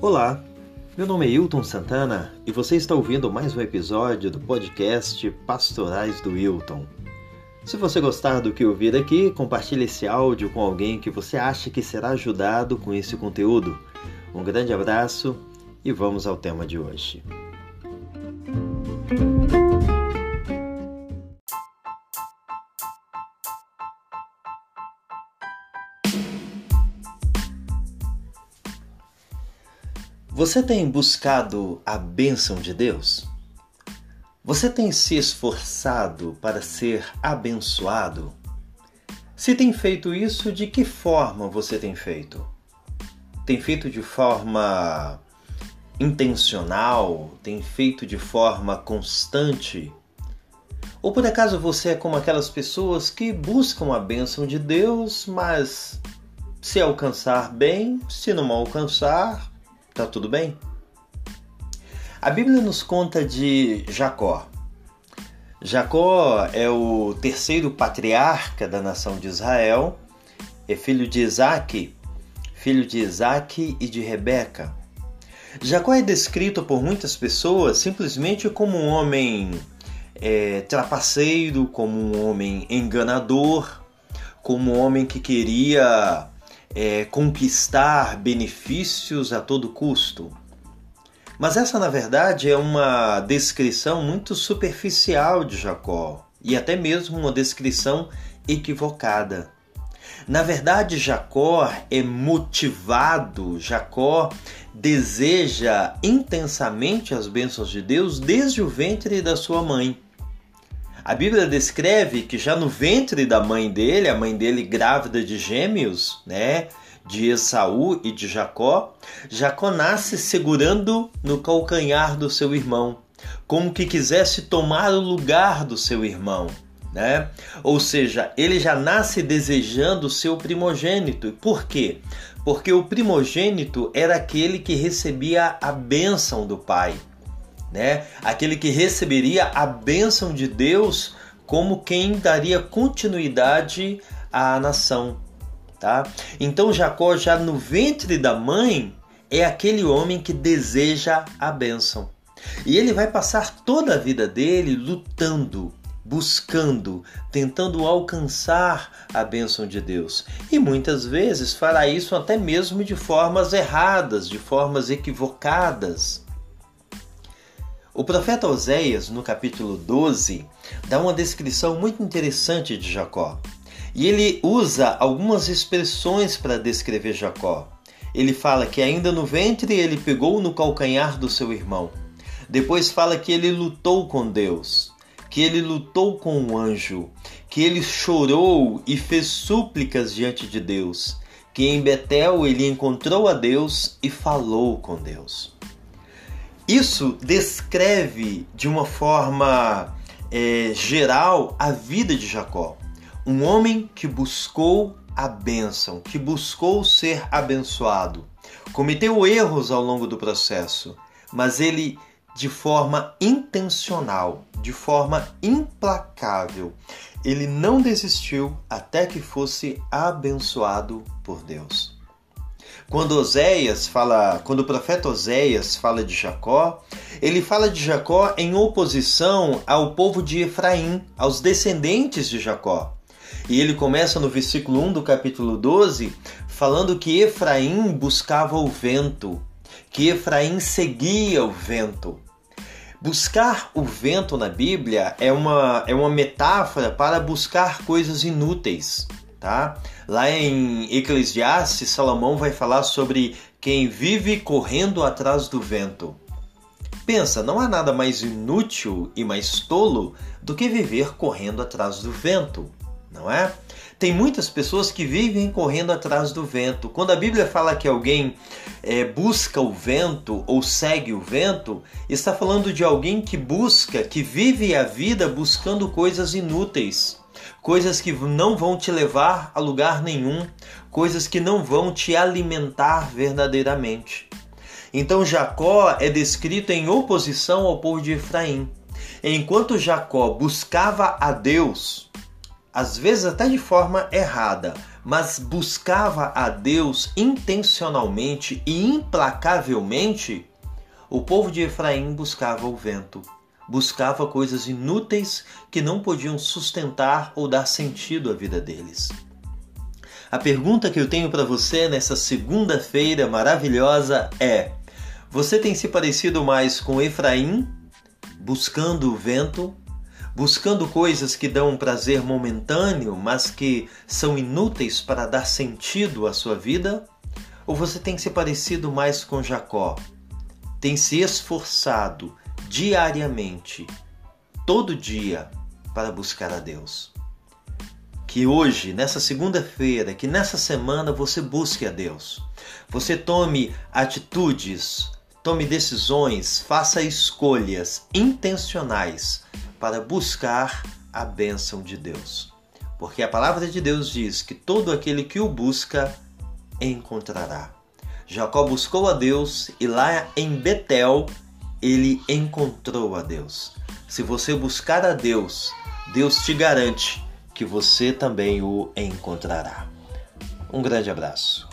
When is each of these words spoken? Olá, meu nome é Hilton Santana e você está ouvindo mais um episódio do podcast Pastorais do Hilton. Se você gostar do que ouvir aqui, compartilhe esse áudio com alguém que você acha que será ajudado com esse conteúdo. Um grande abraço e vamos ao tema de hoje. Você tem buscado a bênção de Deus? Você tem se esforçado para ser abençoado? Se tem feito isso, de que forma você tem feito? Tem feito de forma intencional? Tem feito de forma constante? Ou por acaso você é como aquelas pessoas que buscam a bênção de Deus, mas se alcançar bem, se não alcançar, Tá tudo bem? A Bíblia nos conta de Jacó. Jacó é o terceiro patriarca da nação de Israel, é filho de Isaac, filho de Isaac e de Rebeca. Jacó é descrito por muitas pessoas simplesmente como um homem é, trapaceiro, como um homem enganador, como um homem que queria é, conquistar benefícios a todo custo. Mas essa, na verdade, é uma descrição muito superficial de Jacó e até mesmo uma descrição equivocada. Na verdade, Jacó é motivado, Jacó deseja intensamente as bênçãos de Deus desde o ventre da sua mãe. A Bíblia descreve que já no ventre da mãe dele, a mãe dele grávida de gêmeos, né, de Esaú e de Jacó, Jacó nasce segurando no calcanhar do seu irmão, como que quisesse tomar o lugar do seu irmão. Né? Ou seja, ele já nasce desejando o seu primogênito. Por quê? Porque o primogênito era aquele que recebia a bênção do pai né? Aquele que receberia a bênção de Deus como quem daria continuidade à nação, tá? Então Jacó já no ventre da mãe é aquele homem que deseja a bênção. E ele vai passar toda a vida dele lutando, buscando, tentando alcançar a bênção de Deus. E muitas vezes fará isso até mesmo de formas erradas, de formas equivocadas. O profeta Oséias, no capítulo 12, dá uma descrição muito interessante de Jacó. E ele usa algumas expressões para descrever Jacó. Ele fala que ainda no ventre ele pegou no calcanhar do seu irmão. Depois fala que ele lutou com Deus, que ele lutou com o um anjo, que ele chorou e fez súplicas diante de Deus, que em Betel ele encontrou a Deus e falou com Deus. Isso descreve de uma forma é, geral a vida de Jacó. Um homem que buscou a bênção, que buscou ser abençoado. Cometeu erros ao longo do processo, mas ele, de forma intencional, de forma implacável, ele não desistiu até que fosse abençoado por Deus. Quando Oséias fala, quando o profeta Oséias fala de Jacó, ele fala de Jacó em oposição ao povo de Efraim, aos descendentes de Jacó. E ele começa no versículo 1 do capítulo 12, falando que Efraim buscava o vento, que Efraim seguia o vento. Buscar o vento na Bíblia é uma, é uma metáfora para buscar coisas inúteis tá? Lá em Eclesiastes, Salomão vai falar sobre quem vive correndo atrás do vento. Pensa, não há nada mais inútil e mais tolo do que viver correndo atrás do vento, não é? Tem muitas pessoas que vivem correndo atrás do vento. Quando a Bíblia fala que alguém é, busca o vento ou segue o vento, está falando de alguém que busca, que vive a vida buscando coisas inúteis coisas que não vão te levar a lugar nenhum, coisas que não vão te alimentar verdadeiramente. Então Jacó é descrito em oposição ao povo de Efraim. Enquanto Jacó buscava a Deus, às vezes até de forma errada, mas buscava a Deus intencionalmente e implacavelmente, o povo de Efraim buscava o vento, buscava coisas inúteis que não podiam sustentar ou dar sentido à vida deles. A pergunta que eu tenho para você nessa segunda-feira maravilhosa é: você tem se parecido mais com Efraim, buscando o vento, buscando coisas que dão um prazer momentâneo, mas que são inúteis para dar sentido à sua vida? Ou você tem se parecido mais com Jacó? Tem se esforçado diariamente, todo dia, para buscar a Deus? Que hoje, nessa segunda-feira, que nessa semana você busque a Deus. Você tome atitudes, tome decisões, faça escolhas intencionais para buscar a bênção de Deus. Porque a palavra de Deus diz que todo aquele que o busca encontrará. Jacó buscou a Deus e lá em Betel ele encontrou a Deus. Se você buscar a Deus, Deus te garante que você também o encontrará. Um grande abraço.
Olá, 0.00 0.40
meu 0.96 1.08
nome 1.08 1.26
é 1.26 1.28
Hilton 1.28 1.64
Santana 1.64 2.32
e 2.46 2.52
você 2.52 2.76
está 2.76 2.94
ouvindo 2.94 3.32
mais 3.32 3.56
um 3.56 3.60
episódio 3.60 4.30
do 4.30 4.38
podcast 4.38 5.28
Pastorais 5.44 6.20
do 6.20 6.38
Hilton. 6.38 6.86
Se 7.64 7.76
você 7.76 8.00
gostar 8.00 8.38
do 8.38 8.52
que 8.52 8.64
ouvir 8.64 8.94
aqui, 8.94 9.32
compartilhe 9.32 9.86
esse 9.86 10.06
áudio 10.06 10.50
com 10.50 10.60
alguém 10.60 11.00
que 11.00 11.10
você 11.10 11.36
acha 11.36 11.68
que 11.68 11.82
será 11.82 12.10
ajudado 12.10 12.76
com 12.76 12.94
esse 12.94 13.16
conteúdo. 13.16 13.76
Um 14.32 14.44
grande 14.44 14.72
abraço 14.72 15.36
e 15.84 15.90
vamos 15.90 16.28
ao 16.28 16.36
tema 16.36 16.64
de 16.64 16.78
hoje. 16.78 17.20
Você 30.38 30.62
tem 30.62 30.88
buscado 30.88 31.82
a 31.84 31.98
bênção 31.98 32.60
de 32.60 32.72
Deus? 32.72 33.26
Você 34.44 34.70
tem 34.70 34.92
se 34.92 35.16
esforçado 35.16 36.38
para 36.40 36.62
ser 36.62 37.04
abençoado? 37.20 38.32
Se 39.34 39.56
tem 39.56 39.72
feito 39.72 40.14
isso, 40.14 40.52
de 40.52 40.68
que 40.68 40.84
forma 40.84 41.48
você 41.48 41.76
tem 41.76 41.96
feito? 41.96 42.46
Tem 43.44 43.60
feito 43.60 43.90
de 43.90 44.00
forma 44.00 45.20
intencional? 45.98 47.32
Tem 47.42 47.60
feito 47.60 48.06
de 48.06 48.16
forma 48.16 48.76
constante? 48.76 49.92
Ou 51.02 51.10
por 51.10 51.26
acaso 51.26 51.58
você 51.58 51.88
é 51.88 51.94
como 51.96 52.14
aquelas 52.14 52.48
pessoas 52.48 53.10
que 53.10 53.32
buscam 53.32 53.92
a 53.92 53.98
bênção 53.98 54.46
de 54.46 54.60
Deus, 54.60 55.26
mas 55.26 56.00
se 56.62 56.80
alcançar 56.80 57.52
bem, 57.52 58.00
se 58.08 58.32
não 58.32 58.52
alcançar, 58.52 59.47
Tá 59.98 60.06
tudo 60.06 60.28
bem? 60.28 60.56
A 62.22 62.30
Bíblia 62.30 62.62
nos 62.62 62.84
conta 62.84 63.24
de 63.24 63.84
Jacó. 63.88 64.46
Jacó 65.60 66.48
é 66.52 66.70
o 66.70 67.16
terceiro 67.20 67.72
patriarca 67.72 68.68
da 68.68 68.80
nação 68.80 69.16
de 69.16 69.26
Israel, 69.26 69.98
é 70.68 70.76
filho 70.76 71.04
de 71.08 71.18
Isaac, 71.18 71.92
filho 72.54 72.86
de 72.86 72.98
Isaac 72.98 73.76
e 73.80 73.88
de 73.88 74.00
Rebeca. 74.00 74.72
Jacó 75.60 75.92
é 75.92 76.00
descrito 76.00 76.62
por 76.62 76.80
muitas 76.80 77.16
pessoas 77.16 77.78
simplesmente 77.78 78.48
como 78.48 78.78
um 78.78 78.86
homem 78.86 79.50
é, 80.14 80.60
trapaceiro, 80.60 81.66
como 81.66 81.98
um 81.98 82.30
homem 82.30 82.68
enganador, 82.70 83.82
como 84.44 84.74
um 84.74 84.78
homem 84.78 85.04
que 85.04 85.18
queria 85.18 86.28
é, 86.74 87.04
conquistar 87.04 88.16
benefícios 88.16 89.32
a 89.32 89.40
todo 89.40 89.70
custo. 89.70 90.30
Mas 91.38 91.56
essa, 91.56 91.78
na 91.78 91.88
verdade, 91.88 92.50
é 92.50 92.56
uma 92.56 93.20
descrição 93.20 94.02
muito 94.02 94.34
superficial 94.34 95.44
de 95.44 95.56
Jacó 95.56 96.28
e 96.42 96.56
até 96.56 96.74
mesmo 96.74 97.18
uma 97.18 97.30
descrição 97.30 98.08
equivocada. 98.46 99.50
Na 100.26 100.42
verdade, 100.42 100.98
Jacó 100.98 101.72
é 101.90 102.02
motivado, 102.02 103.58
Jacó 103.60 104.30
deseja 104.74 105.94
intensamente 106.02 107.14
as 107.14 107.26
bênçãos 107.26 107.70
de 107.70 107.82
Deus 107.82 108.18
desde 108.18 108.60
o 108.60 108.68
ventre 108.68 109.22
da 109.22 109.36
sua 109.36 109.62
mãe. 109.62 109.98
A 111.08 111.14
Bíblia 111.14 111.46
descreve 111.46 112.20
que 112.20 112.36
já 112.36 112.54
no 112.54 112.68
ventre 112.68 113.24
da 113.24 113.42
mãe 113.42 113.70
dele, 113.70 114.10
a 114.10 114.14
mãe 114.14 114.36
dele 114.36 114.62
grávida 114.62 115.24
de 115.24 115.38
gêmeos, 115.38 116.20
né, 116.26 116.68
de 117.06 117.30
Esaú 117.30 117.98
e 118.04 118.12
de 118.12 118.28
Jacó, 118.28 118.94
Jacó 119.30 119.70
nasce 119.70 120.18
segurando 120.18 121.10
no 121.22 121.38
calcanhar 121.38 122.14
do 122.14 122.28
seu 122.28 122.54
irmão, 122.54 122.98
como 123.46 123.72
que 123.72 123.86
quisesse 123.86 124.42
tomar 124.42 124.92
o 124.92 125.00
lugar 125.00 125.64
do 125.64 125.78
seu 125.78 126.04
irmão. 126.04 126.48
Né? 126.92 127.28
Ou 127.62 127.80
seja, 127.80 128.30
ele 128.36 128.60
já 128.60 128.74
nasce 128.74 129.22
desejando 129.22 130.08
o 130.08 130.10
seu 130.10 130.36
primogênito. 130.36 131.32
Por 131.40 131.64
quê? 131.64 132.02
Porque 132.44 132.70
o 132.70 132.84
primogênito 132.84 133.90
era 133.94 134.16
aquele 134.16 134.58
que 134.58 134.74
recebia 134.74 135.56
a 135.58 135.72
bênção 135.72 136.46
do 136.46 136.58
pai 136.58 136.94
né? 137.72 138.06
Aquele 138.22 138.56
que 138.56 138.70
receberia 138.70 139.44
a 139.46 139.66
bênção 139.66 140.32
de 140.32 140.48
Deus 140.48 141.14
como 141.46 141.80
quem 141.80 142.12
daria 142.12 142.60
continuidade 142.60 144.00
à 144.30 144.60
nação, 144.60 145.18
tá? 145.80 146.06
Então 146.38 146.72
Jacó 146.72 147.16
já 147.16 147.38
no 147.38 147.56
ventre 147.56 148.18
da 148.18 148.34
mãe 148.34 148.94
é 149.30 149.44
aquele 149.44 149.82
homem 149.84 150.20
que 150.20 150.32
deseja 150.32 151.24
a 151.38 151.50
bênção. 151.50 152.10
E 152.64 152.76
ele 152.76 152.92
vai 152.92 153.06
passar 153.10 153.62
toda 153.64 153.94
a 153.94 153.98
vida 153.98 154.26
dele 154.26 154.76
lutando, 154.76 155.72
buscando, 156.04 157.02
tentando 157.32 157.86
alcançar 157.86 159.06
a 159.12 159.24
bênção 159.24 159.66
de 159.66 159.80
Deus. 159.80 160.24
E 160.50 160.58
muitas 160.58 161.04
vezes 161.04 161.54
fará 161.54 161.86
isso 161.88 162.14
até 162.14 162.36
mesmo 162.36 162.84
de 162.84 162.94
formas 162.94 163.52
erradas, 163.52 164.28
de 164.28 164.38
formas 164.38 164.90
equivocadas. 164.90 166.27
O 167.98 168.04
profeta 168.04 168.46
Oséias, 168.46 169.08
no 169.08 169.24
capítulo 169.24 169.76
12, 169.76 170.46
dá 170.86 171.00
uma 171.00 171.12
descrição 171.12 171.80
muito 171.80 172.00
interessante 172.00 172.76
de 172.76 172.92
Jacó. 172.92 173.40
E 173.92 174.06
ele 174.06 174.38
usa 174.40 174.90
algumas 175.00 175.48
expressões 175.48 176.36
para 176.36 176.60
descrever 176.60 177.12
Jacó. 177.12 177.68
Ele 178.14 178.32
fala 178.32 178.66
que 178.66 178.80
ainda 178.80 179.10
no 179.10 179.26
ventre 179.26 179.74
ele 179.74 179.96
pegou 179.96 180.40
no 180.40 180.54
calcanhar 180.54 181.18
do 181.18 181.28
seu 181.28 181.52
irmão. 181.52 181.90
Depois 182.48 182.88
fala 182.88 183.18
que 183.18 183.32
ele 183.32 183.50
lutou 183.50 184.06
com 184.06 184.30
Deus, 184.30 184.92
que 185.28 185.42
ele 185.42 185.60
lutou 185.60 186.18
com 186.18 186.38
o 186.38 186.52
um 186.52 186.56
anjo, 186.56 187.10
que 187.50 187.64
ele 187.64 187.82
chorou 187.82 188.80
e 188.86 188.96
fez 188.96 189.26
súplicas 189.26 190.14
diante 190.14 190.46
de 190.46 190.60
Deus, 190.60 191.16
que 191.52 191.66
em 191.66 191.80
Betel 191.80 192.46
ele 192.46 192.64
encontrou 192.64 193.26
a 193.26 193.32
Deus 193.32 193.98
e 194.00 194.08
falou 194.08 194.78
com 194.78 194.94
Deus. 194.94 195.57
Isso 196.68 197.16
descreve 197.22 198.46
de 198.54 198.68
uma 198.68 198.84
forma 198.84 199.96
é, 200.30 200.72
geral 200.74 201.56
a 201.58 201.72
vida 201.72 202.14
de 202.14 202.26
Jacó. 202.26 202.76
Um 203.26 203.42
homem 203.42 203.90
que 203.94 204.06
buscou 204.06 204.94
a 205.16 205.26
bênção, 205.26 206.02
que 206.02 206.18
buscou 206.18 206.84
ser 206.84 207.26
abençoado. 207.32 208.26
Cometeu 208.70 209.26
erros 209.26 209.70
ao 209.70 209.82
longo 209.82 210.06
do 210.06 210.18
processo, 210.18 210.94
mas 211.32 211.58
ele, 211.58 211.98
de 212.36 212.50
forma 212.50 213.14
intencional, 213.18 214.44
de 214.60 214.72
forma 214.72 215.26
implacável, 215.42 216.74
ele 217.24 217.46
não 217.46 217.80
desistiu 217.80 218.54
até 218.68 219.06
que 219.06 219.20
fosse 219.20 219.82
abençoado 219.90 221.02
por 221.24 221.42
Deus. 221.42 221.87
Quando 222.90 223.18
Oséias 223.18 223.86
fala, 223.86 224.40
quando 224.42 224.60
o 224.60 224.64
profeta 224.64 225.10
Oséias 225.10 225.76
fala 225.76 226.02
de 226.02 226.14
Jacó, 226.14 226.82
ele 227.20 227.42
fala 227.42 227.68
de 227.68 227.84
Jacó 227.84 228.32
em 228.38 228.54
oposição 228.54 229.60
ao 229.66 229.94
povo 229.94 230.22
de 230.22 230.40
Efraim, 230.40 231.04
aos 231.14 231.42
descendentes 231.42 232.30
de 232.30 232.38
Jacó. 232.38 232.96
E 233.46 233.60
ele 233.60 233.74
começa 233.74 234.18
no 234.18 234.30
versículo 234.30 234.82
1 234.82 234.94
do 234.94 235.02
capítulo 235.02 235.58
12, 235.58 236.14
falando 236.48 236.98
que 236.98 237.20
Efraim 237.20 237.92
buscava 237.92 238.56
o 238.56 238.68
vento, 238.68 239.38
que 239.90 240.08
Efraim 240.08 240.58
seguia 240.58 241.44
o 241.44 241.50
vento. 241.50 242.18
Buscar 243.02 243.70
o 243.74 243.82
vento 243.82 244.38
na 244.38 244.48
Bíblia 244.48 245.14
é 245.20 245.30
uma, 245.30 245.84
é 245.86 245.94
uma 245.94 246.08
metáfora 246.08 246.90
para 246.90 247.20
buscar 247.20 247.84
coisas 247.84 248.24
inúteis 248.24 249.06
tá? 249.38 249.78
Lá 250.06 250.30
em 250.30 250.96
Eclesiastes, 250.96 251.90
Salomão 251.90 252.36
vai 252.36 252.50
falar 252.50 252.82
sobre 252.82 253.36
quem 253.60 253.88
vive 253.88 254.40
correndo 254.40 255.02
atrás 255.02 255.48
do 255.48 255.60
vento. 255.60 256.14
Pensa, 257.04 257.42
não 257.42 257.58
há 257.58 257.68
nada 257.68 257.92
mais 257.92 258.22
inútil 258.22 259.10
e 259.16 259.24
mais 259.24 259.60
tolo 259.60 260.14
do 260.42 260.54
que 260.54 260.68
viver 260.68 261.14
correndo 261.14 261.62
atrás 261.62 262.00
do 262.00 262.12
vento, 262.12 262.70
não 263.10 263.30
é? 263.30 263.52
Tem 263.98 264.14
muitas 264.14 264.48
pessoas 264.48 264.92
que 264.92 265.04
vivem 265.04 265.50
correndo 265.50 265.90
atrás 265.90 266.30
do 266.30 266.44
vento. 266.44 266.88
Quando 266.88 267.10
a 267.10 267.16
Bíblia 267.16 267.46
fala 267.46 267.74
que 267.74 267.88
alguém 267.88 268.36
é, 268.82 269.04
busca 269.04 269.60
o 269.60 269.72
vento 269.72 270.44
ou 270.46 270.62
segue 270.62 271.12
o 271.12 271.20
vento, 271.20 271.82
está 272.08 272.32
falando 272.32 272.72
de 272.72 272.84
alguém 272.84 273.20
que 273.20 273.36
busca, 273.36 274.04
que 274.04 274.22
vive 274.22 274.76
a 274.76 274.84
vida 274.84 275.28
buscando 275.28 275.88
coisas 275.88 276.34
inúteis 276.34 277.17
coisas 277.62 278.00
que 278.00 278.12
não 278.12 278.56
vão 278.56 278.76
te 278.76 278.90
levar 278.90 279.50
a 279.54 279.60
lugar 279.60 280.02
nenhum, 280.02 280.46
coisas 280.90 281.28
que 281.28 281.40
não 281.40 281.62
vão 281.62 281.92
te 281.92 282.16
alimentar 282.16 283.10
verdadeiramente. 283.10 284.28
Então 284.92 285.24
Jacó 285.24 285.96
é 286.00 286.08
descrito 286.08 286.72
em 286.72 286.88
oposição 286.88 287.66
ao 287.66 287.78
povo 287.78 288.00
de 288.00 288.12
Efraim. 288.12 288.70
Enquanto 289.22 289.78
Jacó 289.78 290.30
buscava 290.30 291.16
a 291.20 291.32
Deus, 291.32 292.10
às 292.72 292.96
vezes 292.96 293.24
até 293.24 293.48
de 293.48 293.58
forma 293.58 294.08
errada, 294.12 294.74
mas 295.04 295.38
buscava 295.38 296.32
a 296.34 296.48
Deus 296.48 297.12
intencionalmente 297.16 298.62
e 298.66 298.86
implacavelmente, 298.86 300.46
o 301.10 301.22
povo 301.22 301.50
de 301.50 301.62
Efraim 301.62 302.12
buscava 302.12 302.66
o 302.66 302.76
vento, 302.76 303.22
buscava 303.68 304.26
coisas 304.26 304.66
inúteis 304.66 305.44
que 305.70 305.82
não 305.82 306.00
podiam 306.00 306.38
sustentar 306.38 307.32
ou 307.36 307.46
dar 307.46 307.66
sentido 307.66 308.30
à 308.30 308.34
vida 308.34 308.60
deles. 308.60 309.10
A 310.30 310.38
pergunta 310.38 310.90
que 310.90 311.00
eu 311.00 311.08
tenho 311.08 311.30
para 311.30 311.44
você 311.44 311.88
nessa 311.88 312.16
segunda-feira 312.16 313.26
maravilhosa 313.26 314.30
é: 314.40 314.72
você 315.30 315.58
tem 315.58 315.74
se 315.74 315.88
parecido 315.88 316.44
mais 316.44 316.80
com 316.80 317.00
Efraim, 317.00 317.68
buscando 318.40 319.12
o 319.12 319.16
vento, 319.16 319.74
buscando 320.34 320.86
coisas 320.88 321.34
que 321.34 321.48
dão 321.48 321.70
um 321.70 321.76
prazer 321.76 322.22
momentâneo, 322.22 323.16
mas 323.16 323.50
que 323.50 323.88
são 324.06 324.38
inúteis 324.38 325.00
para 325.00 325.26
dar 325.26 325.46
sentido 325.46 326.26
à 326.26 326.32
sua 326.32 326.54
vida? 326.54 327.04
Ou 327.66 327.74
você 327.74 327.98
tem 327.98 328.16
se 328.16 328.30
parecido 328.30 328.90
mais 328.90 329.24
com 329.24 329.42
Jacó? 329.42 329.96
Tem 330.80 330.96
se 330.96 331.20
esforçado 331.20 332.34
diariamente, 332.68 333.86
todo 334.66 334.94
dia, 334.94 335.50
para 335.94 336.12
buscar 336.12 336.52
a 336.52 336.60
Deus? 336.60 337.12
Que 338.26 338.46
hoje, 338.46 338.92
nessa 338.92 339.18
segunda-feira, 339.18 340.12
que 340.12 340.26
nessa 340.26 340.58
semana 340.58 341.10
você 341.10 341.40
busque 341.40 341.86
a 341.86 341.90
Deus. 341.90 342.42
Você 342.90 343.16
tome 343.16 343.74
atitudes, 343.90 345.10
tome 345.42 345.64
decisões, 345.64 346.60
faça 346.60 347.00
escolhas 347.00 348.06
intencionais 348.12 349.44
para 349.80 350.00
buscar 350.00 350.82
a 351.10 351.24
bênção 351.24 351.82
de 351.82 351.96
Deus. 351.96 352.52
Porque 352.98 353.22
a 353.22 353.28
palavra 353.28 353.66
de 353.66 353.80
Deus 353.80 354.10
diz 354.10 354.42
que 354.42 354.54
todo 354.54 354.92
aquele 354.92 355.24
que 355.24 355.40
o 355.40 355.48
busca 355.48 356.14
encontrará. 356.80 357.70
Jacó 358.26 358.64
buscou 358.64 359.08
a 359.08 359.14
Deus 359.14 359.70
e 359.80 359.86
lá 359.86 360.28
em 360.36 360.56
Betel 360.56 361.26
ele 361.80 362.22
encontrou 362.28 363.14
a 363.14 363.22
Deus. 363.22 363.72
Se 364.08 364.22
você 364.22 364.54
buscar 364.54 365.04
a 365.04 365.12
Deus, 365.12 365.72
Deus 366.12 366.38
te 366.38 366.54
garante 366.54 367.22
que 367.54 367.64
você 367.64 368.12
também 368.12 368.62
o 368.62 368.90
encontrará. 368.96 369.86
Um 370.72 370.82
grande 370.82 371.10
abraço. 371.10 371.67